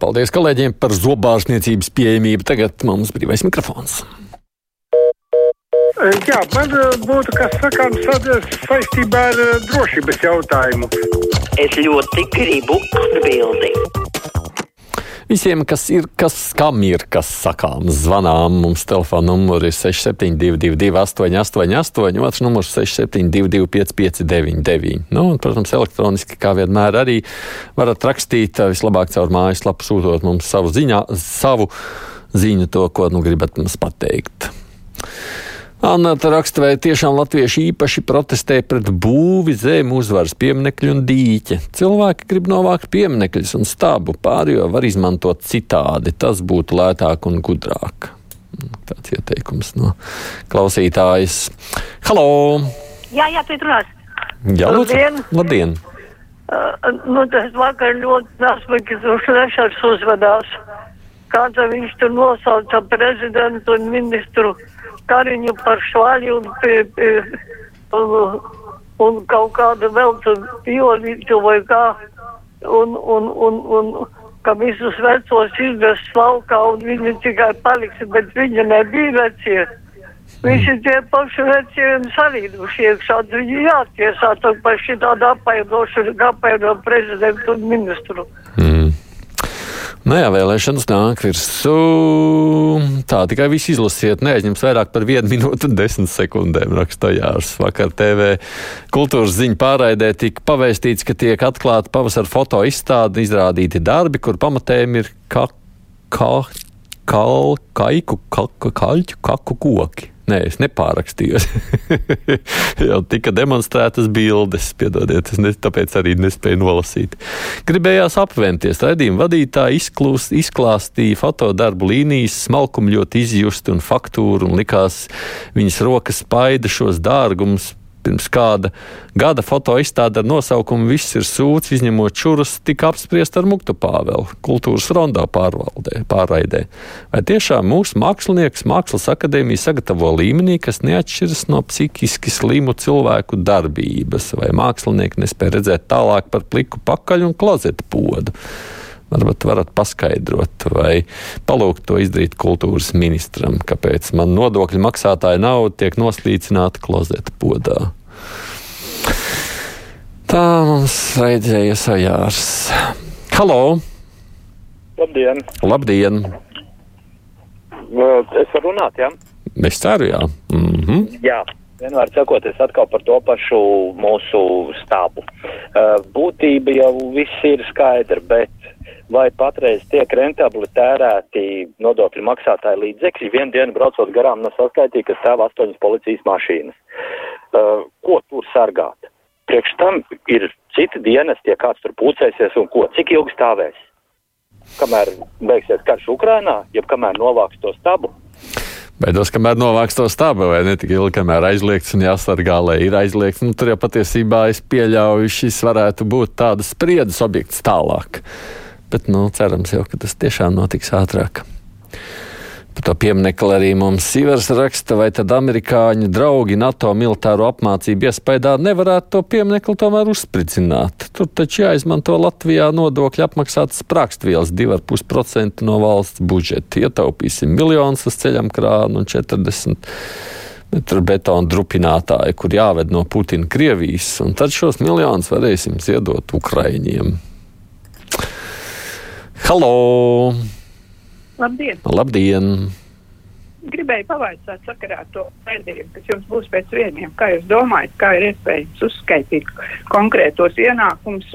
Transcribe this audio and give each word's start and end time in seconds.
paldies 0.00 0.32
kolēģiem 0.34 0.76
par 0.80 0.94
zobārstniecības 0.96 1.92
pieejamību. 1.94 2.46
Tagad 2.48 2.86
mums 2.88 3.12
brīvais 3.14 3.44
mikrofons. 3.46 4.00
Jā, 6.28 6.38
man 6.54 6.74
būtu 7.02 7.34
kas 7.34 7.56
sakāms 7.58 8.04
saistībā 8.68 9.24
ar 9.32 9.40
drošības 9.66 10.20
jautājumu. 10.22 10.90
Es 11.58 11.74
ļoti 11.74 12.26
gribu 12.36 12.78
atbildēt. 13.02 14.47
Visiem, 15.28 15.60
kas 15.68 15.82
ir, 15.92 16.06
kas, 16.16 16.34
kam 16.56 16.78
ir 16.86 17.02
kas 17.12 17.28
sakāms, 17.42 17.98
zvanām 18.06 18.62
mums 18.62 18.86
telefona 18.88 19.26
numuri 19.28 19.68
6722, 19.76 20.88
888, 20.96 22.22
otrs 22.24 22.40
numurs 22.40 22.70
672, 22.72 23.66
559, 23.74 25.02
nu, 25.12 25.26
un, 25.34 25.36
protams, 25.36 25.74
elektroniski, 25.76 26.38
kā 26.40 26.54
vienmēr, 26.56 26.96
arī 27.02 27.18
varat 27.76 28.08
rakstīt 28.08 28.62
vislabāk 28.72 29.12
caur 29.12 29.28
mājaslapu, 29.36 29.84
sūtot 29.84 30.24
mums 30.24 30.48
savu 30.48 30.72
ziņā, 30.72 31.02
savu 31.20 31.68
ziņu, 32.32 32.70
to, 32.72 32.88
ko 32.88 33.10
nu 33.12 33.20
gribat 33.20 33.60
mums 33.60 33.76
pateikt. 33.84 34.48
Anna 35.78 36.16
raksta, 36.18 36.64
vai 36.64 36.72
tiešām 36.74 37.14
latvieši 37.14 37.68
īpaši 37.70 38.02
protestē 38.02 38.56
pret 38.66 38.88
būvi 38.90 39.54
zem 39.54 39.92
uzvaras 39.94 40.34
pieminekļu 40.34 40.90
un 40.90 41.02
dīķa. 41.06 41.60
Cilvēki 41.78 42.26
grib 42.32 42.48
novākt 42.50 42.88
pieminekļus 42.90 43.54
un 43.60 43.68
stābu 43.68 44.16
pārējo 44.18 44.66
var 44.74 44.86
izmantot 44.88 45.46
citādi. 45.46 46.10
Tas 46.18 46.42
būtu 46.42 46.80
lētāk 46.80 47.30
un 47.30 47.38
gudrāk. 47.46 48.10
Tāds 48.90 49.14
ieteikums 49.14 49.76
no 49.78 49.92
klausītājas. 50.50 51.44
Halo! 52.08 52.26
Jā, 53.14 53.28
jā, 53.30 53.46
tu 53.46 53.60
runās. 53.62 53.86
Jā, 54.58 54.72
lūdzu. 54.74 54.98
Labdien! 54.98 55.22
Labdien. 55.30 55.78
Uh, 56.48 56.90
nu, 57.06 57.22
tas 57.30 57.54
vakar 57.54 57.94
ļoti 58.00 58.42
nesmīgi 58.42 58.98
uz 59.14 59.30
Rešars 59.30 59.78
uzvedās. 59.84 60.58
Kāda 61.32 61.68
viņš 61.72 61.96
tur 62.00 62.12
nosauca 62.16 62.80
prezidentu 62.92 63.76
un 63.76 63.90
ministru 63.92 64.54
Kariņu 65.08 65.54
par 65.64 65.80
švaļu 65.90 66.36
un, 66.40 66.46
pie, 66.62 66.82
pie, 66.96 67.10
un, 67.96 68.38
un 69.04 69.18
kaut 69.30 69.52
kādu 69.56 69.90
vēl 69.96 70.14
piolītu 70.66 71.40
vai 71.44 71.58
kā. 71.68 71.84
Un, 72.58 72.96
un, 72.98 73.28
un, 73.46 73.58
un 73.78 73.90
ka 74.42 74.54
visus 74.58 74.96
vecos 75.04 75.60
izvest 75.62 76.16
laukā 76.16 76.58
un 76.72 76.80
viņi 76.82 77.14
tikai 77.24 77.52
paliks, 77.64 78.00
bet 78.14 78.32
viņi 78.36 78.64
nebija 78.70 79.12
vecie. 79.18 79.66
Visi 80.44 80.74
tie 80.84 80.98
paši 81.12 81.44
vecie 81.48 81.86
un 81.96 82.04
salīduši 82.14 82.84
iekšā, 82.90 83.16
viņi 83.32 83.64
jātiesā 83.64 84.34
par 84.64 84.80
šitādu 84.84 85.26
apaidošu, 85.32 86.04
apaido 86.28 86.74
prezidentu 86.84 87.56
un 87.56 87.64
ministru. 87.72 88.26
Mm. 88.60 88.87
Nu 90.08 90.16
jā, 90.16 90.30
vēlēšanas 90.32 90.86
nāk 90.88 91.20
virsū. 91.20 91.72
Tā 93.10 93.18
tikai 93.28 93.50
viss 93.52 93.68
izlasiet, 93.68 94.22
neaizņems 94.24 94.62
vairāk 94.64 94.94
par 94.94 95.04
vienu 95.04 95.28
minūtu 95.28 95.68
un 95.68 95.76
desmit 95.76 96.08
sekundēm, 96.08 96.72
raksta 96.78 97.10
Jārs. 97.12 97.50
Vakar 97.60 97.92
TV 97.92 98.30
kultūras 98.94 99.36
ziņu 99.36 99.58
pārraidē 99.60 100.14
tika 100.16 100.46
pavēstīts, 100.48 101.04
ka 101.04 101.12
tiek 101.12 101.44
atklāta 101.44 101.92
pavasara 101.92 102.30
foto 102.30 102.62
izstāde, 102.64 103.20
izrādīti 103.20 103.84
darbi, 103.84 104.16
kur 104.24 104.40
pamatējumi 104.40 105.04
ir 105.04 105.12
ka, 105.28 105.44
ka, 106.08 106.32
kal, 107.04 107.58
kaiku, 107.76 108.22
ka, 108.32 108.48
kaļķu, 108.64 109.20
kaku 109.28 109.60
koki. 109.60 110.14
Nē, 110.28 110.42
es 110.50 110.58
nepārakstījos. 110.60 111.46
Jau 112.90 113.00
tika 113.08 113.32
demonstrētas 113.32 114.10
bildes, 114.12 114.70
piedodiet, 114.76 115.32
es 115.32 115.40
ne, 115.40 115.54
tāpēc 115.56 115.96
arī 116.00 116.12
nespēju 116.20 116.60
nolasīt. 116.60 117.16
Gribējās 117.68 118.18
apventies. 118.20 118.82
Radījuma 118.84 119.24
vadītāji 119.24 119.80
izklūst, 119.80 120.36
izklāstīja 120.36 121.16
fotodarbu 121.22 121.88
līnijas, 121.92 122.36
smalkumu 122.44 122.92
ļoti 122.98 123.24
izjust 123.24 123.72
un 123.72 123.80
faktūru, 123.84 124.50
un 124.50 124.60
likās 124.60 125.06
viņas 125.56 125.82
rokas 125.88 126.22
spaida 126.26 126.68
šos 126.72 127.00
dārgumus 127.00 127.72
pirms 128.08 128.28
kāda 128.32 128.72
gada 129.18 129.44
fotoizstāde 129.44 130.22
ar 130.22 130.28
nosaukumu 130.28 130.88
Viss 130.88 131.16
ir 131.18 131.26
sūds, 131.26 131.72
izņemot 131.76 132.16
čurus, 132.16 132.56
tika 132.64 132.88
apspriest 132.92 133.36
ar 133.36 133.48
Muktu 133.48 133.74
Pāvelu, 133.76 134.24
kultūras 134.44 134.88
rondā 134.96 135.26
pārvaldē, 135.30 136.02
pārraidē. 136.08 136.64
Vai 137.12 137.22
tiešām 137.28 137.68
mūsu 137.68 138.00
mākslinieks 138.00 138.64
Mākslas 138.68 139.08
akadēmija 139.12 139.68
sagatavo 139.68 140.14
līmenī, 140.16 140.58
kas 140.62 140.80
neatšķiras 140.86 141.46
no 141.52 141.62
psihiski 141.68 142.32
slimu 142.32 142.76
cilvēku 142.78 143.40
darbības, 143.42 144.32
vai 144.38 144.50
mākslinieki 144.56 145.24
nespēja 145.24 145.58
redzēt 145.58 145.88
tālāk 145.92 146.32
par 146.32 146.48
pliku 146.48 146.80
pakaļ 146.88 147.28
un 147.28 147.38
klozeta 147.38 147.86
podu? 147.92 148.34
Varbūt 149.08 149.46
varat 149.48 149.70
paskaidrot 149.76 150.66
vai 150.74 151.04
palūgt 151.48 151.86
to 151.88 151.96
izdarīt 152.02 152.36
kultūras 152.40 152.90
ministram, 152.92 153.56
kāpēc 153.64 154.10
man 154.18 154.34
nodokļu 154.36 154.82
maksātāja 154.84 155.40
nauda 155.40 155.78
tiek 155.80 155.96
noslīcināta 156.00 156.82
klozeta 156.84 157.32
podā. 157.40 157.88
Tā 160.28 160.40
mums 160.68 160.94
raidīja 161.16 161.72
sajārs. 161.80 162.40
Halo! 163.32 163.78
Labdien! 165.00 165.40
Labdien! 165.64 166.18
Es 168.36 168.52
varu 168.52 168.66
runāt, 168.66 169.00
jā? 169.00 169.08
Ja? 169.08 169.64
Es 169.70 169.80
ceru, 169.80 170.10
jā. 170.10 170.20
Mm 170.52 170.84
-hmm. 170.84 171.08
Jā. 171.24 171.40
Vienmēr 171.80 172.12
sakot, 172.12 172.44
es 172.46 172.60
atkal 172.60 172.86
par 172.92 173.02
to 173.08 173.20
pašu 173.20 173.62
mūsu 174.04 174.44
stābu. 174.82 175.24
Būtība 176.12 176.76
jau 176.76 176.92
viss 177.16 177.44
ir 177.44 177.64
skaidra, 177.70 178.20
bet 178.20 178.50
vai 179.08 179.30
patreiz 179.30 179.82
tiek 179.88 180.12
rentabli 180.12 180.66
tērēti 180.74 181.68
nodokļu 181.78 182.22
maksātāju 182.22 182.82
līdzekļi. 182.84 183.32
Vienu 183.32 183.52
dienu 183.52 183.72
braucot 183.72 184.10
garām, 184.10 184.42
nesaskaitīja, 184.42 185.04
ka 185.04 185.14
stāv 185.22 185.40
astoņas 185.40 185.78
policijas 185.80 186.20
mašīnas. 186.24 186.74
Ko 188.02 188.20
tur 188.28 188.44
sargāt? 188.52 189.08
Priekš 189.48 189.74
tam 189.80 190.02
ir 190.28 190.48
citi 190.76 191.00
dienesti, 191.04 191.52
ja 191.52 191.58
kāds 191.60 191.80
tur 191.84 191.94
pūcēsies 191.98 192.56
un 192.60 192.68
ko, 192.72 192.86
cik 192.96 193.14
ilgi 193.16 193.34
stāvēs? 193.36 193.76
Kamēr 194.78 195.14
beigsies 195.40 195.84
karš 195.88 196.10
Ukrainā, 196.12 196.60
jeb 196.76 196.88
kamēr 196.90 197.16
novāks 197.20 197.56
to 197.62 197.72
stabu, 197.78 198.12
Beidos, 198.98 199.30
kamēr 199.30 199.54
novāks 199.54 199.94
to 199.94 200.08
stābu, 200.10 200.48
vai 200.50 200.64
ne 200.66 200.72
tik 200.74 200.90
ilgi, 200.90 201.12
kamēr 201.20 201.44
aizliegts 201.52 201.94
un 201.94 202.02
jāsargā, 202.02 202.56
lai 202.66 202.80
ir 202.82 202.96
aizliegts. 202.98 203.44
Nu, 203.46 203.54
tur 203.54 203.70
jau 203.70 203.76
patiesībā 203.78 204.48
es 204.50 204.58
pieļauju, 204.58 205.30
šis 205.30 205.60
varētu 205.68 206.06
būt 206.10 206.34
tādas 206.42 206.72
spriedzes 206.74 207.22
objekts 207.22 207.62
tālāk. 207.62 208.18
Bet, 208.90 209.06
nu, 209.06 209.28
cerams 209.30 209.76
jau, 209.76 209.84
ka 209.86 210.02
tas 210.02 210.18
tiešām 210.18 210.58
notiks 210.58 210.90
ātrāk. 210.98 211.44
Par 212.78 212.92
to 212.92 212.92
pieminiektu 212.94 213.48
arī 213.50 213.72
mums 213.74 214.06
Sīvers 214.06 214.46
raksta, 214.54 214.94
vai 214.94 215.08
tad 215.10 215.32
amerikāņu 215.34 216.06
draugi 216.14 216.54
NATO 216.54 216.92
militāro 216.94 217.48
apmācību 217.50 218.06
iespējā 218.06 218.52
nevarētu 218.62 219.08
to 219.16 219.22
pieminiektu 219.34 219.72
tomēr 219.80 220.06
uzspridzināt. 220.12 221.08
Tur 221.10 221.26
taču 221.26 221.64
jāizmanto 221.64 222.14
Latvijā 222.22 222.68
nodokļu 222.70 223.24
apmaksātas 223.26 223.80
sprākstvielas 223.82 224.52
2,5% 224.54 225.66
no 225.66 225.80
valsts 225.82 226.22
budžeta. 226.22 226.78
Ietaupīsim 226.86 227.50
miljonus 227.50 228.06
uz 228.06 228.18
ceļam 228.20 228.46
krānu 228.54 229.02
un 229.02 229.08
40 229.10 229.88
metru 230.70 231.02
betonu 231.02 231.50
drupinātāju, 231.50 232.36
kur 232.38 232.54
jāved 232.54 232.92
no 232.94 233.02
Putina 233.02 233.48
Krievijas, 233.50 234.12
un 234.22 234.36
tad 234.38 234.54
šos 234.54 234.78
miljonus 234.84 235.32
varēsim 235.34 235.80
ziedot 235.82 236.30
Ukraiņiem. 236.38 237.10
Halo! 239.48 239.74
Labdien! 241.38 241.78
Labdien! 241.86 242.46
Gribēju 243.68 244.06
pavaicāt 244.08 244.64
sakarā 244.66 245.04
to 245.14 245.24
raidījumu, 245.46 245.90
kas 245.94 246.10
jums 246.10 246.26
būs 246.30 246.48
pēc 246.50 246.72
vieniem. 246.74 247.12
Kā 247.18 247.28
jūs 247.34 247.46
domājat, 247.50 247.94
kā 248.00 248.12
ir 248.16 248.28
iespējams 248.30 248.84
uzskaitīt 248.88 249.50
konkrētos 249.92 250.58
ienākumus 250.62 251.34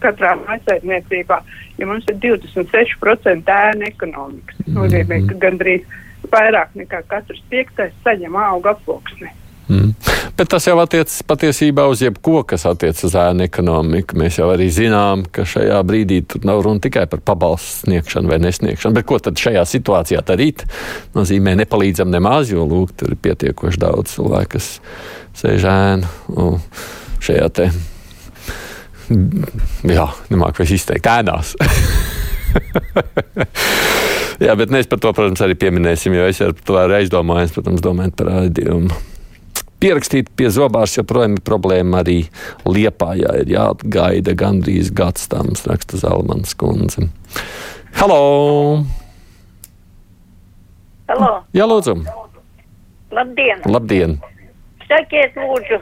katrā 0.00 0.34
maisaimniecībā, 0.44 1.40
ja 1.80 1.88
mums 1.88 2.08
ir 2.12 2.20
26% 2.22 3.56
ēna 3.56 3.90
ekonomikas? 3.90 4.60
Tas 4.62 4.76
nozīmē, 4.76 5.20
ka 5.28 5.40
gandrīz 5.46 5.84
vairāk 6.32 6.76
nekā 6.80 7.02
katrs 7.10 7.42
piektais 7.50 7.96
saņem 8.04 8.36
auga 8.40 8.76
aploksni. 8.76 9.32
Mm. 9.68 9.94
Bet 10.38 10.50
tas 10.52 10.66
jau 10.68 10.76
attiecas 10.78 11.22
patiesībā 11.26 11.86
uz 11.90 12.02
jebko, 12.04 12.42
kas 12.46 12.66
attiecas 12.68 13.06
uz 13.08 13.16
ēnu 13.18 13.46
ekonomiku. 13.48 14.18
Mēs 14.20 14.38
jau 14.38 14.50
arī 14.52 14.68
zinām, 14.70 15.24
ka 15.32 15.46
šajā 15.48 15.80
brīdī 15.88 16.20
tur 16.28 16.46
nav 16.46 16.62
runa 16.66 16.82
tikai 16.84 17.06
par 17.10 17.22
pabalstu 17.26 17.86
sniegšanu 17.86 18.30
vai 18.30 18.38
nesniegšanu. 18.44 18.94
Bet 18.98 19.08
ko 19.08 19.18
tad 19.22 19.40
šajā 19.42 19.64
situācijā 19.66 20.22
darīt? 20.28 20.66
Nozīmē, 21.16 21.56
nepalīdzam 21.62 22.12
nemaz, 22.14 22.52
jo 22.54 22.66
lūk, 22.68 22.94
tur 23.00 23.16
ir 23.16 23.20
pietiekoši 23.26 23.82
daudz 23.82 24.14
cilvēku, 24.14 24.54
kas 24.54 24.70
sēž 25.42 25.66
ēnu 25.72 26.54
šajā 27.26 27.50
te. 27.58 27.70
Jā, 29.86 30.06
nemāku 30.30 30.62
vairs 30.62 30.76
izteikt 30.78 31.10
ēnās. 31.10 31.56
Jā, 34.46 34.52
bet 34.58 34.72
mēs 34.72 34.88
par 34.90 35.00
to, 35.00 35.12
protams, 35.16 35.40
arī 35.44 35.56
pieminēsim, 35.58 36.14
jo 36.16 36.26
es 36.28 36.42
ar 36.44 36.52
to 36.54 36.76
arī 36.76 37.00
aizdomājos, 37.00 37.54
protams, 37.56 37.84
domājot 37.84 38.18
par 38.18 38.34
raidījumu. 38.34 39.15
Pierakstīt 39.80 40.30
pie 40.38 40.48
zobārs 40.52 40.94
joprojām 40.96 41.34
ir 41.36 41.42
problēma 41.44 42.00
arī 42.00 42.22
Liepājā. 42.64 43.34
Ir 43.42 43.50
jāgaida 43.52 44.32
gandrīz 44.38 44.88
gads 44.96 45.28
tam, 45.32 45.52
raksta 45.68 46.00
Zalmans 46.00 46.56
kundze. 46.56 47.10
Halo! 47.96 48.84
Halo, 51.06 51.28
Jā, 51.54 51.68
lūdzu! 51.70 52.00
labdien! 53.14 53.60
Labdien! 53.70 54.16
Sakiet, 54.88 55.36
lūdzu, 55.38 55.78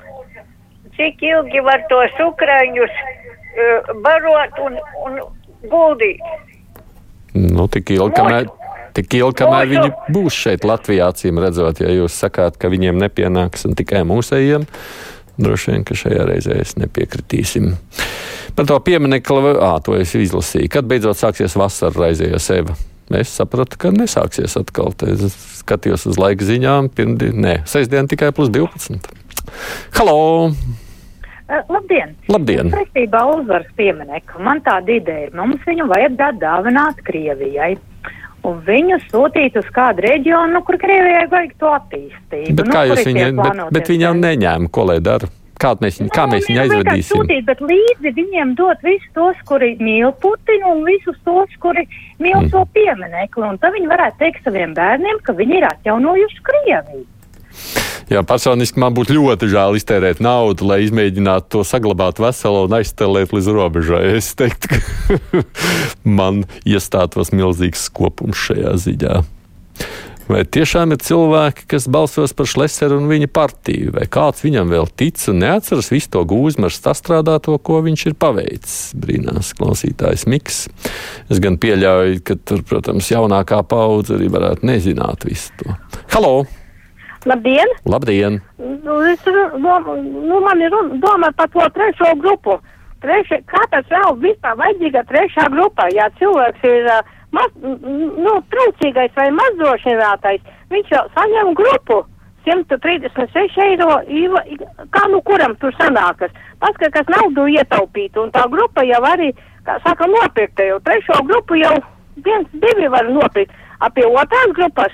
cik 0.98 1.22
ilgi 1.24 1.62
var 1.64 1.80
tos 1.88 2.12
ukraiņus 2.26 2.98
uh, 3.00 3.94
barot 4.04 4.60
un, 4.66 4.76
un 5.06 5.16
guldīt? 5.72 6.20
Nu, 7.34 7.66
tik 7.72 7.94
ilgi, 7.96 8.14
kamēr, 8.18 8.50
tik 8.94 9.18
ilgi, 9.18 9.38
kamēr 9.42 9.70
viņi 9.70 9.90
būs 10.14 10.36
šeit 10.44 10.66
Latvijā, 10.68 11.10
acīm 11.12 11.40
redzot, 11.42 11.82
ja 11.82 11.90
jūs 11.92 12.16
sakāt, 12.24 12.58
ka 12.60 12.70
viņiem 12.72 13.00
nepienāks 13.02 13.66
un 13.68 13.76
tikai 13.78 14.04
mūsējiem, 14.08 14.66
droši 15.40 15.72
vien, 15.72 15.84
ka 15.86 15.98
šajā 15.98 16.28
reizē 16.30 16.60
es 16.62 16.76
nepiekritīsim. 16.80 17.72
Par 18.54 18.68
to 18.70 18.78
pieminekli, 18.86 19.56
ā, 19.58 19.72
to 19.82 19.96
es 19.98 20.14
izlasīju. 20.14 20.70
Kad 20.70 20.86
beidzot 20.90 21.18
sāksies 21.18 21.56
vasara 21.58 22.06
raizēja 22.06 22.38
sevi? 22.42 22.76
Es 23.12 23.34
sapratu, 23.36 23.76
ka 23.80 23.90
nesāksies 23.92 24.54
atkal. 24.56 24.94
Es 25.10 25.34
skatījos 25.60 26.06
uz 26.08 26.20
laika 26.20 26.46
ziņām, 26.46 26.88
pirmdien, 26.94 27.36
nē, 27.44 27.58
sestdien 27.68 28.08
tikai 28.08 28.30
plus 28.36 28.48
12. 28.54 29.10
Halo! 29.98 30.16
Uh, 31.44 31.60
labdien! 31.68 32.14
Labdien! 32.32 32.72
Ar 32.72 33.26
uzvaras 33.34 33.68
pieminieku 33.76 34.40
man 34.40 34.62
tāda 34.64 34.94
ideja 34.96 35.26
ir. 35.26 35.34
Mums 35.36 35.60
viņu 35.68 35.84
vajag 35.90 36.16
dāt 36.16 36.38
dāvināt 36.40 37.02
Krievijai. 37.04 37.74
Un 38.44 38.58
viņu 38.66 38.98
sūtīt 39.06 39.54
uz 39.56 39.68
kādu 39.72 40.04
reģionu, 40.04 40.52
nu, 40.58 40.60
kur 40.66 40.76
Krievijai 40.80 41.24
vajag 41.32 41.54
to 41.62 41.70
attīstību. 41.72 42.58
Bet 42.58 42.68
nu, 42.68 42.74
kā 42.74 42.82
jūs 42.90 43.06
viņu, 43.08 43.30
bet, 43.40 43.62
bet 43.72 43.88
viņi 43.88 44.04
jau 44.04 44.12
neņēma, 44.18 44.70
ko 44.74 44.84
lai 44.90 44.98
dara? 45.04 45.30
Kā 45.64 45.70
mēs, 45.80 46.00
viņu- 46.00 46.12
kā 46.12 46.24
mēs 46.28 46.48
viņu 46.50 46.58
Nu, 46.58 46.64
aizvedīsim? 46.64 47.22
Sūtīt, 47.22 47.44
bet 47.46 47.60
līdzi 47.62 48.12
viņiem 48.18 48.54
dot 48.58 48.82
visus 48.82 49.08
tos, 49.14 49.36
kuri 49.48 49.76
mīl 49.80 50.12
Putinu 50.20 50.74
un 50.74 50.84
visus 50.84 51.16
tos, 51.24 51.48
kuri 51.62 51.86
mīl 52.18 52.36
mm. 52.42 52.50
to 52.50 52.66
pieminekli. 52.74 53.48
Un 53.48 53.58
tad 53.62 53.72
viņi 53.72 53.88
varētu 53.88 54.18
teikt 54.18 54.44
saviem 54.44 54.74
bērniem, 54.74 55.22
ka 55.22 55.32
viņi 55.32 55.60
ir 55.62 55.68
atjaunojuši 55.70 56.44
Krieviju. 56.50 57.06
Jā, 58.12 58.20
personiski 58.26 58.80
man 58.82 58.96
būtu 58.96 59.16
ļoti 59.16 59.48
žēl 59.52 59.78
iztērēt 59.78 60.20
naudu, 60.24 60.66
lai 60.68 60.82
izmēģinātu 60.84 61.50
to 61.56 61.62
saglabāt 61.64 62.20
veselu 62.20 62.66
un 62.66 62.76
aizstelēt 62.76 63.32
līdz 63.32 63.52
robežai. 63.56 64.02
Es 64.18 64.34
teiktu, 64.36 64.76
ka 64.76 65.44
man 66.18 66.44
iestātos 66.68 67.32
milzīgs 67.32 67.86
skopums 67.88 68.40
šajā 68.48 68.74
ziņā. 68.84 69.22
Vai 70.24 70.40
tiešām 70.48 70.94
ir 70.94 71.02
cilvēki, 71.04 71.66
kas 71.68 71.84
balsos 71.92 72.32
par 72.36 72.48
Šlēsneru 72.48 72.96
un 72.96 73.10
viņa 73.10 73.28
partiju, 73.28 73.92
vai 73.92 74.06
kāds 74.08 74.40
viņam 74.44 74.72
vēl 74.72 74.88
tic 74.96 75.20
un 75.28 75.42
neatceras 75.42 75.90
visu 75.92 76.14
to 76.16 76.22
gūzmu 76.28 76.70
ar 76.70 76.72
sastrādāto, 76.72 77.58
ko 77.60 77.82
viņš 77.84 78.06
ir 78.08 78.16
paveicis? 78.16 78.78
Brīnās 78.96 79.52
klausītājs 79.58 80.24
Miks. 80.32 80.64
Es 81.28 81.44
gan 81.44 81.60
pieļauju, 81.60 82.24
ka 82.24 82.40
tur, 82.40 82.64
protams, 82.64 83.12
jaunākā 83.12 83.60
paudze 83.68 84.16
arī 84.16 84.32
varētu 84.32 84.72
nezināt 84.72 85.28
visu 85.28 85.52
to. 85.60 85.76
Halo! 86.16 86.46
Labdien! 87.24 87.68
Labdien! 87.84 88.42
Nu, 88.58 89.00
es 89.08 89.20
nu, 89.24 90.40
man 90.40 90.60
ir 90.60 90.72
doma 91.00 91.30
par 91.36 91.48
to 91.48 91.68
trešo 91.76 92.14
grupu. 92.20 92.58
Treši, 93.04 93.38
kāpēc 93.48 93.88
vēl 93.92 94.16
vispār 94.20 94.56
vajadzīga 94.60 95.04
trešā 95.08 95.46
grupa? 95.52 95.88
Ja 95.92 96.08
cilvēks 96.20 96.64
ir 96.68 96.88
maz, 97.36 97.54
nu, 97.60 98.34
trūcīgais 98.52 99.12
vai 99.16 99.30
mazdrošinātais, 99.38 100.44
viņš 100.72 100.92
jau 100.92 101.04
saņem 101.16 101.54
grupu. 101.60 102.02
136 102.44 103.56
eiro, 103.64 103.88
kā 104.92 105.06
nu 105.08 105.20
kuram 105.24 105.56
tur 105.62 105.72
sanākas. 105.80 106.32
Paskat, 106.60 106.92
kas 106.92 107.08
naudu 107.08 107.46
ietaupīt, 107.48 108.18
un 108.20 108.28
tā 108.36 108.44
grupa 108.52 108.84
jau 108.84 109.00
arī, 109.08 109.30
kā 109.64 109.78
saka, 109.84 110.08
nopirkta 110.12 110.68
jau. 110.68 110.76
Trešo 110.84 111.22
grupu 111.24 111.56
jau 111.56 111.72
viens, 112.20 112.48
divi 112.52 112.92
var 112.92 113.08
nopirkt. 113.08 113.56
Ap 113.80 113.96
pie 113.96 114.04
otrās 114.04 114.52
grupas 114.56 114.92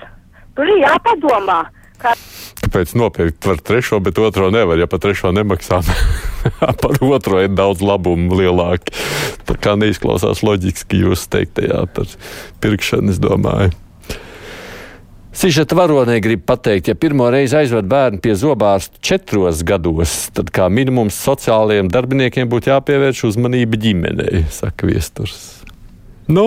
tur 0.54 0.70
ir 0.70 0.82
jāpadomā. 0.84 1.64
Kā 2.00 2.16
Kāpēc 2.60 2.92
nopirkt 2.94 3.40
par 3.42 3.58
trešo, 3.58 3.98
bet 4.04 4.18
otro 4.20 4.50
nevar? 4.52 4.78
Ja 4.78 4.86
par 4.86 5.00
trešo 5.02 5.32
nemaksā, 5.32 5.80
par 6.82 6.98
otro 7.02 7.40
ir 7.40 7.54
daudz 7.56 7.80
labumu 7.82 8.36
lielāki. 8.36 8.92
Tā 9.48 9.56
kā 9.58 9.76
neizklausās 9.80 10.44
loģiski 10.46 11.00
jūs 11.02 11.24
teiktajā 11.32 11.86
par 11.96 12.10
pirkšanu, 12.62 13.14
es 13.14 13.18
domāju. 13.22 13.72
Sižeta 15.40 15.76
varonē 15.78 16.18
grib 16.20 16.42
pateikt, 16.44 16.90
ja 16.90 16.98
pirmo 16.98 17.30
reizi 17.32 17.56
aizved 17.58 17.86
bērnu 17.88 18.20
pie 18.22 18.34
zobārsta 18.36 19.00
četros 19.02 19.62
gados, 19.64 20.26
tad 20.36 20.50
kā 20.52 20.66
minimums 20.68 21.16
sociālajiem 21.22 21.88
darbiniekiem 21.90 22.50
būtu 22.50 22.74
jāpievērš 22.74 23.24
uzmanība 23.30 23.80
ģimenei, 23.80 24.44
saka 24.52 24.90
viesturs. 24.90 25.59
Nu, 26.30 26.46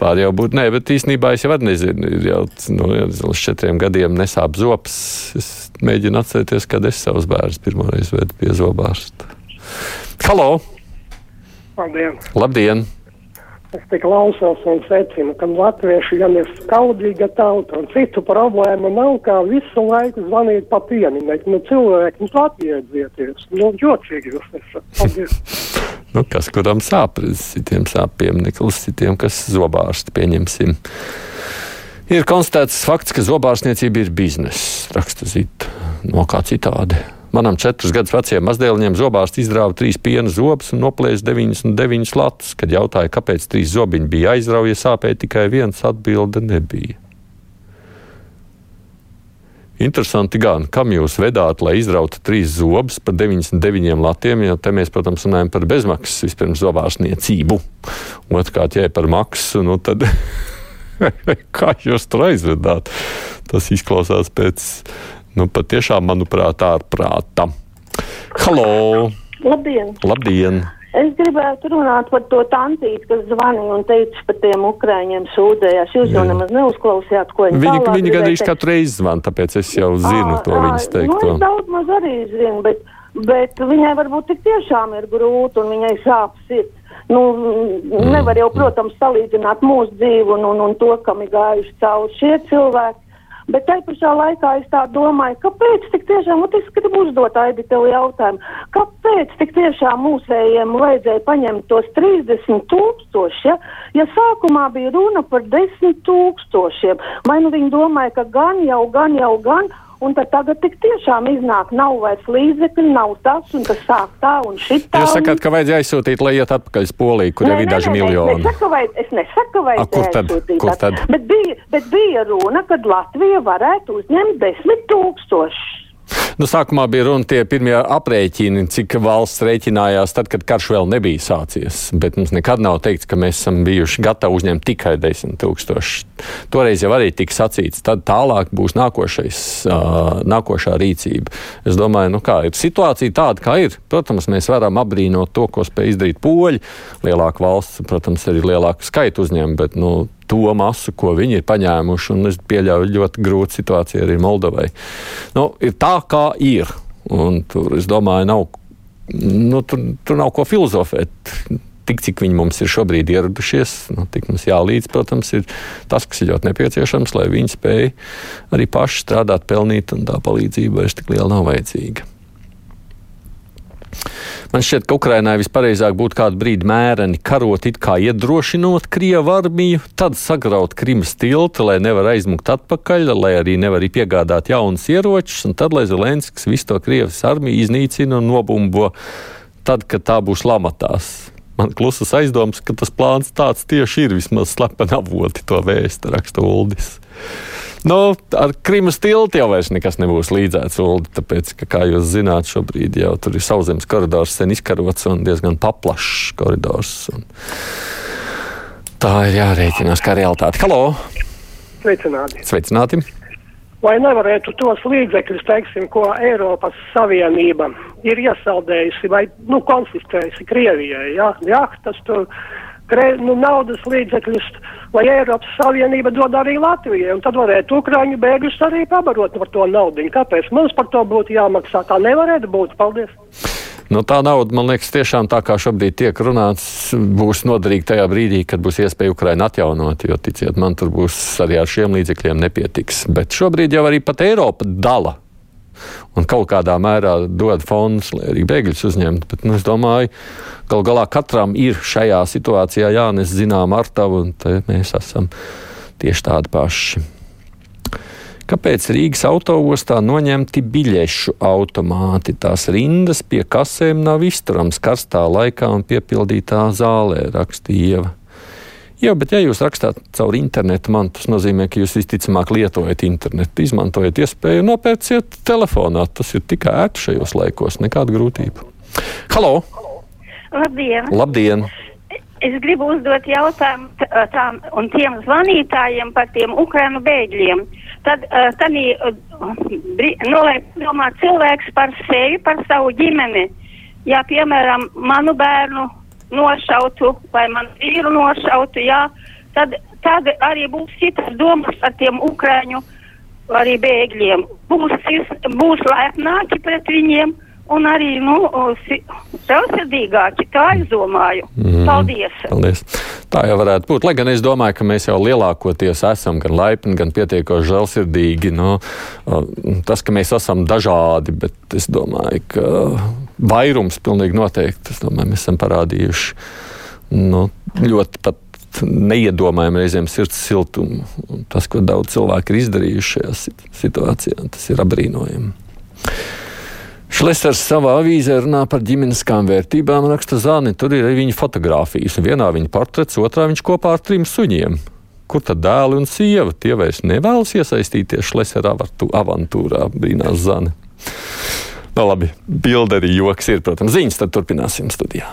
var 0.00 0.18
jau 0.18 0.32
būt, 0.34 0.56
nē, 0.58 0.68
bet 0.74 0.90
īstenībā 0.90 1.32
es 1.36 1.44
jau 1.44 1.54
nezinu. 1.62 2.10
Ir 2.18 2.26
jau 2.26 2.42
nu, 2.74 2.90
līdz 2.90 3.44
četriem 3.44 3.78
gadiem 3.78 4.18
nesāp 4.18 4.58
zops. 4.58 4.98
Es 5.38 5.48
mēģinu 5.84 6.18
atcerēties, 6.18 6.66
kad 6.70 6.86
es 6.88 6.98
savus 7.04 7.28
bērnus 7.30 7.62
pirmoreiz 7.62 8.10
vedu 8.14 8.34
pie 8.40 8.54
zobārsta. 8.58 9.30
Halo! 10.26 10.58
Paldies! 11.78 12.32
Labdien! 12.34 12.82
Es 13.76 13.82
tik 13.92 14.00
klausos 14.00 14.62
un 14.64 14.78
secinu, 14.88 15.34
ka 15.36 15.46
latvieši 15.46 16.18
gan 16.22 16.38
ir 16.40 16.48
skaudīga 16.62 17.28
tauta, 17.36 17.76
un 17.82 17.88
citu 17.92 18.24
problēmu 18.24 18.90
nav, 18.96 19.18
kā 19.26 19.42
visu 19.44 19.84
laiku 19.84 20.24
zvanīt 20.24 20.70
pa 20.72 20.80
pieninieku. 20.88 21.52
Nu, 21.52 21.60
cilvēki, 21.68 22.24
nu, 22.24 22.32
atjēdzieties. 22.48 23.48
Nu, 23.60 23.74
jočīgi 23.76 24.34
jūs 24.34 24.54
esat. 24.62 24.86
Paldies! 24.96 25.42
Nu, 26.14 26.24
kas 26.24 26.48
kuram 26.52 26.80
sāp? 26.84 27.20
Citiem 27.36 27.84
sāp 27.88 28.16
piemineklis, 28.20 28.84
citiem 28.86 29.18
kas 29.20 29.42
zobārsti 29.52 30.14
pieņemsim. 30.16 30.74
Ir 32.08 32.24
konstatēts 32.28 32.80
fakts, 32.88 33.12
ka 33.12 33.24
zobārstniecība 33.26 34.06
ir 34.06 34.10
bizness, 34.16 34.88
raksta 34.96 35.28
Zita. 35.28 35.68
No 36.08 36.24
kā 36.30 36.40
citādi. 36.46 36.96
Manam 37.34 37.58
četrus 37.60 37.92
gadus 37.92 38.14
vecajam 38.14 38.46
mazdēliņam 38.48 38.94
zobārsts 38.96 39.42
izrāva 39.42 39.74
trīs 39.76 39.98
piena 40.00 40.30
zobus 40.32 40.72
un 40.72 40.80
noplēsa 40.80 41.26
99 41.28 42.16
latus. 42.16 42.54
Kad 42.56 42.72
jautāja, 42.72 43.12
kāpēc 43.12 43.44
trīs 43.52 43.74
zobiņi 43.74 44.08
bija 44.08 44.32
aizrauja, 44.38 44.78
sāpēja 44.78 45.20
tikai 45.26 45.44
viens, 45.52 45.84
atbilde 45.84 46.40
nebija. 46.40 46.96
Interesanti 49.78 50.40
gan, 50.42 50.64
kam 50.66 50.90
jūs 50.90 51.20
vedāt, 51.22 51.60
lai 51.62 51.76
izrautu 51.78 52.18
trīs 52.26 52.56
zobus 52.56 52.98
par 52.98 53.14
99 53.14 54.00
latiem, 54.02 54.42
jo 54.48 54.56
te 54.58 54.72
mēs, 54.74 54.90
protams, 54.90 55.22
runājam 55.28 55.52
par 55.54 55.66
bezmaksas 55.70 56.24
vispirms 56.26 56.62
zobārstniecību. 56.64 57.60
Otrkārt, 58.34 58.74
ja 58.74 58.88
ir 58.88 58.94
par 58.94 59.06
maksu, 59.10 59.62
nu 59.62 59.78
tad 59.78 60.02
kā 61.56 61.76
jūs 61.84 62.08
tur 62.10 62.26
aizvedāt? 62.32 62.90
Tas 63.48 63.70
izklausās 63.74 64.32
pēc, 64.34 64.64
nu, 65.38 65.46
patiešām, 65.46 66.10
manuprāt, 66.10 66.66
ārprāta. 66.66 67.46
Halo! 68.42 69.12
Labdien! 69.46 69.94
Labdien! 70.02 70.64
Es 70.96 71.10
gribētu 71.18 71.68
runāt 71.68 72.08
par 72.08 72.22
to 72.32 72.40
tantīti, 72.48 73.04
kas 73.10 73.26
zvanīja 73.28 73.74
un 73.76 73.82
teica 73.84 74.22
par 74.24 74.38
tiem 74.40 74.62
ukrāņiem 74.70 75.26
sūdzējās. 75.34 75.92
Jūs 75.92 76.14
jau 76.16 76.22
nemaz 76.24 76.54
neuzklausījāt, 76.54 77.34
ko 77.36 77.44
viņi 77.44 77.60
Viņi, 77.60 77.82
tālāk 77.84 77.98
viņi 77.98 78.14
gandrīz 78.14 78.44
katru 78.48 78.70
reizi 78.70 78.94
zvan, 79.02 79.20
tāpēc 79.26 79.58
es 79.60 79.72
jau 79.76 79.90
zinu 80.00 80.38
to 80.46 80.54
Ā, 80.56 80.62
viņas 80.64 80.88
teikto. 80.94 81.18
Nu, 81.20 81.34
es 81.34 81.42
daudz 81.42 81.68
maz 81.74 81.92
arī 81.98 82.14
zinu, 82.32 82.62
bet, 82.64 82.80
bet 83.28 83.60
viņai 83.60 83.92
varbūt 84.00 84.30
tik 84.32 84.40
tiešām 84.48 84.96
ir 84.96 85.10
grūti 85.12 85.60
un 85.60 85.74
viņai 85.74 85.92
sāp 86.06 86.40
sirds. 86.48 86.72
Nu, 87.08 87.20
nevar 87.88 88.36
jau, 88.40 88.48
protams, 88.52 88.96
salīdzināt 89.00 89.60
mūsu 89.64 89.92
dzīvi 90.00 90.34
un, 90.38 90.48
un, 90.54 90.64
un 90.70 90.74
to, 90.80 90.94
kam 91.04 91.20
ir 91.24 91.30
gājuši 91.32 91.76
cauri 91.84 92.16
šie 92.16 92.34
cilvēki. 92.48 93.04
Bet 93.48 93.64
tajā 93.64 93.80
pašā 93.86 94.10
laikā 94.12 94.48
es 94.60 94.66
tā 94.68 94.82
domāju, 94.92 95.38
kāpēc 95.40 95.86
tik 95.94 96.02
tiešām, 96.10 96.42
un 96.44 96.56
es 96.58 96.66
gribu 96.76 97.00
uzdot 97.06 97.36
Aidi 97.40 97.64
tev 97.70 97.86
jautājumu, 97.88 98.42
kāpēc 98.76 99.32
tik 99.40 99.54
tiešām 99.56 100.02
mūsējiem 100.04 100.74
vajadzēja 100.76 101.24
paņemt 101.24 101.64
tos 101.72 101.88
30 101.96 102.66
tūkstoši, 102.68 103.48
ja, 103.48 103.56
ja 103.96 104.08
sākumā 104.12 104.66
bija 104.76 104.92
runa 104.92 105.24
par 105.24 105.48
10 105.48 106.02
tūkstošiem, 106.04 107.00
vai 107.28 107.38
nu 107.40 107.52
viņi 107.54 107.72
domāja, 107.72 108.18
ka 108.20 108.26
gan 108.36 108.60
jau, 108.68 108.82
gan 108.92 109.16
jau, 109.16 109.32
gan, 109.48 109.72
un 110.04 110.14
tad 110.16 110.30
tagad 110.32 110.60
tik 110.62 110.76
tiešām 110.82 111.28
iznāk, 111.32 111.72
nav 111.76 111.98
vairs 112.02 112.28
līdzekļi, 112.30 112.86
nav 112.94 113.16
tas, 113.26 113.48
un 113.56 113.66
tas 113.66 113.80
sāk 113.88 114.12
tā 114.22 114.34
un 114.46 114.58
šitā. 114.62 115.02
Jūs 115.02 115.16
sakāt, 115.18 115.42
ka 115.42 115.52
vajadzēja 115.54 115.82
aizsūtīt, 115.82 116.22
lai 116.24 116.36
iet 116.38 116.54
atpakaļ 116.58 116.88
uz 116.88 116.94
Poliju, 116.98 117.34
kur 117.38 117.50
jau 117.50 117.58
ir 117.62 117.70
daži 117.70 117.94
miljoni. 117.94 118.38
Es 118.38 118.46
nesaku, 118.46 118.70
vai, 118.74 118.84
es 119.02 119.10
nesaku, 119.14 119.64
vai 119.66 119.76
A, 119.78 119.86
kur 119.86 120.08
tad? 120.14 120.30
aizsūtīt 120.30 120.62
Kur 120.62 120.78
tad? 120.80 121.02
Bet 121.10 121.26
bija, 121.30 121.58
bet 121.74 121.90
bija 121.92 122.24
runa, 122.28 122.64
ka 122.68 122.80
Latvija 122.88 123.42
varētu 123.46 124.00
uzņemt 124.02 124.40
desmit 124.42 124.86
tūkstošus. 124.92 125.77
Nu, 126.38 126.46
sākumā 126.46 126.84
bija 126.86 127.08
runa 127.08 127.26
tie 127.26 127.40
pirmie 127.50 127.74
aprēķini, 127.74 128.68
cik 128.70 128.94
valsts 129.02 129.42
rēķinājās 129.42 130.12
tad, 130.14 130.28
kad 130.30 130.44
karš 130.46 130.68
vēl 130.70 130.84
nebija 130.86 131.18
sācies. 131.18 131.88
Bet 131.98 132.14
mums 132.14 132.30
nekad 132.30 132.62
nav 132.62 132.76
teikts, 132.84 133.08
ka 133.10 133.18
mēs 133.18 133.40
esam 133.40 133.64
bijuši 133.66 134.04
gatavi 134.06 134.38
uzņemt 134.38 134.62
tikai 134.68 134.92
10 135.02 135.34
tūkstoši. 135.42 136.04
Toreiz 136.54 136.84
jau 136.84 136.92
arī 136.94 137.10
tika 137.10 137.34
sacīts, 137.34 137.82
tad 137.82 138.04
tālāk 138.06 138.52
būs 138.54 138.76
nākošais, 138.78 139.40
nākošā 140.30 140.76
rīcība. 140.78 141.34
Es 141.66 141.74
domāju, 141.80 142.14
nu 142.14 142.22
kā 142.22 142.44
ir 142.46 142.54
situācija 142.54 143.16
tāda, 143.18 143.42
kā 143.42 143.56
ir. 143.64 143.74
Protams, 143.90 144.30
mēs 144.30 144.46
varam 144.52 144.78
apbrīnot 144.78 145.34
to, 145.34 145.48
ko 145.50 145.66
spēj 145.66 145.96
izdarīt 145.96 146.22
poļi. 146.22 146.62
Lielāka 147.02 147.42
valsts, 147.42 147.82
protams, 147.90 148.30
arī 148.30 148.46
lielāku 148.46 148.86
skaitu 148.86 149.26
uzņēmumu, 149.26 149.58
bet 149.58 149.74
nu, 149.74 150.06
to 150.28 150.54
masu, 150.56 150.92
ko 150.96 151.14
viņi 151.18 151.40
ir 151.40 151.46
paņēmuši. 151.48 152.12
Un 152.14 152.30
es 152.30 152.38
pieļauju 152.50 152.92
ļoti 152.94 153.24
grūtu 153.24 153.60
situāciju 153.60 154.04
arī 154.06 154.18
Moldovai. 154.22 154.68
Nu, 155.36 155.50
ir 155.64 155.76
tā, 155.80 155.96
kā 156.08 156.30
ir. 156.42 156.70
Un 157.14 157.42
tur, 157.48 157.72
es 157.78 157.88
domāju, 157.88 158.28
nav, 158.28 158.44
nu, 159.14 159.62
tur, 159.64 159.82
tur 160.04 160.20
nav 160.20 160.34
ko 160.36 160.44
filozofēt. 160.48 161.32
Tik 161.88 162.02
cik 162.04 162.20
viņi 162.20 162.36
mums 162.36 162.58
ir 162.60 162.68
šobrīd 162.68 163.08
ieradušies, 163.08 163.70
nu, 163.96 164.04
tik 164.12 164.26
mums 164.28 164.44
jālīdz, 164.44 164.90
protams, 164.92 165.32
ir 165.38 165.46
tas, 165.88 166.04
kas 166.04 166.20
ir 166.20 166.34
ļoti 166.34 166.50
nepieciešams, 166.50 167.14
lai 167.16 167.30
viņi 167.32 167.54
spēj 167.54 167.88
arī 168.52 168.68
paši 168.68 169.00
strādāt, 169.06 169.48
pelnīt, 169.48 169.96
un 169.96 170.04
tā 170.08 170.20
palīdzība 170.20 170.82
vairs 170.82 170.98
tik 170.98 171.08
liela 171.14 171.30
nav 171.32 171.48
vajadzīga. 171.48 172.04
Man 174.52 174.64
šķiet, 174.64 174.86
ka 174.88 174.96
Ukrainai 174.96 175.36
vispareizāk 175.40 175.96
būtu 175.98 176.16
kādu 176.16 176.38
brīdi 176.40 176.68
mēreni 176.68 177.18
karot, 177.20 177.66
it 177.68 177.76
kā 177.82 177.98
iedrošinot 178.00 178.86
Krievu 178.92 179.34
armiju, 179.34 179.82
tad 179.98 180.16
sagraut 180.16 180.76
Krimas 180.78 181.12
tiltu, 181.20 181.66
lai 181.68 181.76
nevar 181.84 182.08
aizmukt 182.14 182.48
atpakaļ, 182.54 183.12
lai 183.12 183.34
arī 183.42 183.58
nevar 183.60 183.84
piegādāt 183.84 184.48
jaunus 184.52 184.86
ieročus, 184.88 185.44
un 185.48 185.56
tad, 185.58 185.76
lai 185.76 185.84
Zelenskis 185.90 186.48
visu 186.48 186.70
to 186.70 186.80
Krievijas 186.84 187.20
armiju 187.28 187.60
iznīcina 187.66 188.22
un 188.22 188.30
nobumbo, 188.32 188.92
tad, 189.68 189.84
kad 189.84 190.06
tā 190.08 190.20
būs 190.24 190.46
lamatās. 190.48 191.28
Man 191.58 191.72
klusas 191.74 192.14
aizdoms, 192.14 192.62
ka 192.62 192.72
tas 192.78 192.92
plāns 192.94 193.32
tāds 193.34 193.66
tieši 193.68 194.06
ir, 194.06 194.16
vismaz 194.20 194.52
slepeni 194.54 194.94
avoti 194.94 195.42
to 195.48 195.58
vēstu, 195.66 196.12
raksta 196.14 196.44
Uldis. 196.46 196.94
Nu, 197.86 198.14
ar 198.34 198.52
Krimas 198.62 198.98
tiltu 198.98 199.38
jau 199.38 199.46
vairs 199.52 199.70
nekas 199.70 200.00
nebūs 200.02 200.32
līdzēts, 200.34 200.80
Uldi, 200.82 201.12
tāpēc, 201.20 201.52
ka, 201.60 201.68
kā 201.76 201.84
jūs 201.86 202.08
zināt, 202.10 202.50
šobrīd 202.50 202.98
jau 202.98 203.12
tur 203.22 203.38
ir 203.38 203.44
sauszemes 203.44 203.86
koridors 203.86 204.34
sen 204.34 204.50
izkarots 204.54 205.06
un 205.10 205.22
diezgan 205.26 205.58
paplašs 205.62 206.32
koridors. 206.38 206.96
Un 207.14 207.22
tā 208.98 209.14
ir 209.28 209.38
jārēķinās 209.38 210.02
kā 210.02 210.16
realitāte. 210.18 210.58
Halo! 210.64 210.96
Sveicināti! 211.84 212.42
Sveicināti! 212.48 213.04
Vai 213.78 213.94
nevarētu 214.02 214.56
tos 214.58 214.80
līdzekļus, 214.82 215.44
teiksim, 215.46 215.84
ko 215.92 216.08
Eiropas 216.18 216.74
Savienība 216.90 217.68
ir 218.02 218.18
iesaldējusi 218.24 219.10
vai 219.12 219.28
nu, 219.46 219.60
konfiscējusi 219.62 220.46
Krievijai, 220.48 221.12
ja? 221.14 221.30
jahtas, 221.46 222.00
tur, 222.08 222.26
kre, 222.90 223.10
nu, 223.20 223.36
naudas 223.38 223.84
līdzekļus, 223.88 224.48
lai 224.96 225.04
Eiropas 225.12 225.54
Savienība 225.60 226.12
dod 226.14 226.34
arī 226.38 226.56
Latvijai, 226.60 227.18
tad 227.24 227.38
varētu 227.38 227.82
Ukraiņu 227.82 228.18
bēgļus 228.22 228.58
arī 228.68 228.84
pabarot 228.90 229.36
par 229.38 229.52
to 229.54 229.68
naudu. 229.70 230.08
Kāpēc 230.14 230.50
mums 230.54 230.74
par 230.76 230.90
to 230.92 231.04
būtu 231.04 231.36
jāmaksā? 231.36 231.84
Tā 231.88 232.00
nevarētu 232.02 232.50
būt. 232.50 232.76
Paldies! 232.80 233.12
Nu, 233.88 234.02
tā 234.04 234.18
nauda, 234.20 234.52
man 234.52 234.68
liekas, 234.68 234.90
tiešām 234.92 235.30
tā 235.32 235.38
kā 235.40 235.56
šobrīd 235.56 235.94
tiek 235.96 236.18
runāts, 236.20 236.90
būs 236.92 237.46
noderīga 237.48 237.94
tajā 237.94 238.08
brīdī, 238.12 238.42
kad 238.48 238.60
būs 238.60 238.82
iespēja 238.84 239.14
Ukraiņu 239.14 239.46
atjaunot. 239.46 240.04
Jo, 240.04 240.18
ticiet, 240.20 240.60
man 240.60 240.76
tur 240.76 240.92
būs 240.92 241.16
arī 241.44 241.56
ar 241.62 241.70
šiem 241.70 241.96
līdzekļiem 241.96 242.42
nepietiks. 242.44 243.06
Bet 243.08 243.32
šobrīd 243.32 243.78
jau 243.78 243.86
arī 243.88 244.02
pat 244.04 244.20
Eiropa 244.26 244.68
dala. 244.68 245.16
Un 246.18 246.26
kaut 246.28 246.48
kādā 246.52 246.78
mērā 246.82 247.14
dod 247.28 247.64
fondus, 247.66 248.12
lai 248.16 248.32
arī 248.32 248.46
bēgļus 248.48 248.86
uzņemtu. 248.90 249.28
Bet 249.30 249.44
nu, 249.46 249.58
es 249.58 249.66
domāju, 249.66 250.10
gal 250.70 250.86
galā 250.86 251.04
katram 251.10 251.54
ir 251.58 251.78
šajā 251.78 252.24
situācijā 252.30 252.90
jānes 252.96 253.34
zinām 253.34 253.76
ar 253.76 253.90
tavu, 253.90 254.24
un 254.26 254.64
mēs 254.70 254.94
esam 254.98 255.30
tieši 256.02 256.26
tādi 256.30 256.52
paši. 256.54 257.06
Kāpēc 258.48 258.86
Rīgas 258.96 259.26
autoostā 259.28 259.98
noņemti 260.00 260.62
biļešu 260.72 261.34
automāti? 261.44 262.32
Tās 262.32 262.64
rindas 262.72 263.20
pie 263.20 263.42
kasēm 263.44 264.00
nav 264.06 264.24
izturams 264.24 264.80
karstā 264.80 265.26
laikā 265.28 265.68
un 265.68 265.84
piepildītā 265.84 266.62
zālē, 266.72 267.26
rakstīja 267.34 267.98
Ieva. 267.98 268.14
Jā, 268.98 269.12
bet 269.14 269.30
ja 269.30 269.38
jūs 269.38 269.60
rakstāt 269.62 270.00
caur 270.16 270.34
internetu, 270.34 270.90
man 270.90 271.12
tas 271.14 271.28
nozīmē, 271.30 271.68
ka 271.70 271.78
jūs 271.78 271.94
visticamāk 272.00 272.50
lietojat 272.50 273.04
internetu, 273.06 273.62
izmantojat 273.62 274.18
iespēju 274.24 274.64
nopērciet 274.66 275.38
telefonā. 275.46 276.02
Tas 276.10 276.34
ir 276.34 276.42
tikai 276.50 276.72
ērti 276.82 277.04
šajos 277.04 277.36
laikos, 277.38 277.78
nekāda 277.84 278.16
grūtība. 278.16 278.66
Halo! 279.30 279.60
Labdien! 280.50 281.06
Labdien. 281.14 281.62
Es 282.42 282.56
gribu 282.62 282.88
uzdot 282.94 283.26
jautājumu 283.26 284.08
tām 284.34 284.58
un 284.78 284.90
tiem 284.90 285.20
zvanītājiem 285.22 286.10
par 286.14 286.26
tiem 286.34 286.54
ukrainu 286.58 286.98
bēgļiem. 287.06 287.62
Tad, 288.06 288.26
tad 288.58 288.74
nu, 288.74 290.42
lai 290.42 290.58
domā 290.78 291.10
cilvēks 291.22 291.70
par 291.78 291.94
sevi, 292.06 292.38
par 292.42 292.62
savu 292.66 292.90
ģimeni. 292.98 293.46
Ja, 294.10 294.24
piemēram, 294.26 294.88
manu 294.94 295.34
bērnu 295.38 295.86
nošautu 296.34 297.14
vai 297.32 297.46
manu 297.52 297.72
vīru 297.80 298.12
nošautu, 298.14 298.82
jā, 298.84 299.06
tad, 299.56 299.74
tad 300.04 300.30
arī 300.44 300.68
būs 300.72 300.92
citas 301.00 301.34
domas 301.40 301.76
par 301.82 301.94
tiem 302.00 302.20
ukraiņu 302.22 302.82
arī 303.56 303.76
bēgļiem. 303.80 304.46
Būs, 304.68 304.96
būs 305.56 305.84
laipnāki 305.88 306.60
pret 306.64 306.88
viņiem 306.88 307.34
un 307.72 307.86
arī 307.88 308.16
nu, 308.24 308.36
savsirdīgāki. 309.48 310.48
Tā 310.52 310.64
es 310.78 310.88
domāju. 310.92 311.48
Mm. 311.56 311.84
Paldies! 311.88 312.40
Paldies! 312.48 312.84
Tā 313.28 313.44
jau 313.48 313.58
varētu 313.60 313.90
būt. 313.90 314.06
Lai 314.08 314.14
gan 314.16 314.30
es 314.32 314.40
domāju, 314.44 314.78
ka 314.78 314.88
mēs 314.88 315.08
jau 315.10 315.18
lielākoties 315.20 316.04
esam 316.10 316.40
gan 316.40 316.56
laipni, 316.56 316.96
gan 316.96 317.12
pietiekoši 317.12 317.68
žēlsirdīgi. 317.68 318.52
Nu, 318.56 318.78
tas, 319.88 320.04
ka 320.04 320.16
mēs 320.16 320.32
esam 320.36 320.64
dažādi, 320.68 321.36
bet 321.44 321.76
es 321.76 321.90
domāju, 321.92 322.44
ka 322.54 322.70
vairums 323.38 324.00
pilnīgi 324.02 324.36
noteikti 324.36 324.96
domāju, 325.02 325.32
mēs 325.32 325.44
esam 325.44 325.58
parādījuši 325.60 326.36
nu, 327.16 327.48
ļoti 327.84 328.22
pat. 328.22 328.44
Neiedomājami 328.84 329.80
reizēm 329.80 330.06
sirds 330.12 330.36
siltumu. 330.44 331.00
Tas, 331.50 331.64
ko 331.72 331.80
daudz 331.82 332.12
cilvēku 332.12 332.52
ir 332.52 332.58
izdarījuši 332.60 333.14
šajā 333.14 333.30
situācijā, 333.74 334.44
tas 334.54 334.66
ir 334.70 334.82
apbrīnojami. 334.84 335.48
Šlesers 337.08 337.62
savā 337.64 337.94
avīzē 338.02 338.36
runā 338.44 338.60
par 338.70 338.84
ģimeniskām 338.84 339.48
vērtībām, 339.48 340.10
raksta 340.12 340.36
Zāni. 340.38 340.74
Tur 340.76 340.92
ir 340.94 341.08
arī 341.08 341.22
viņa 341.22 341.34
fotografijas. 341.40 342.20
Vienā 342.22 342.50
viņa 342.54 342.68
portrets, 342.70 343.18
otrā 343.18 343.48
viņš 343.48 343.64
kopā 343.66 343.96
ar 343.96 344.04
trim 344.04 344.28
suņiem. 344.28 344.76
Kur 345.28 345.42
tad 345.44 345.64
dēli 345.64 345.98
un 345.98 346.06
sieva? 346.08 346.52
Tie 346.52 346.76
vairs 346.78 347.00
nevēlas 347.08 347.56
iesaistīties 347.56 348.28
Šlesera 348.28 348.76
avantūrā, 348.76 349.88
brīnās 349.96 350.44
Zāni. 350.44 350.76
No 351.98 352.04
labi, 352.06 352.28
bilde 352.46 353.00
arī 353.00 353.10
joks 353.16 353.48
ir, 353.50 353.62
protams, 353.66 353.90
ziņas, 353.96 354.20
tad 354.20 354.30
turpināsim 354.36 354.92
studijā. 354.94 355.32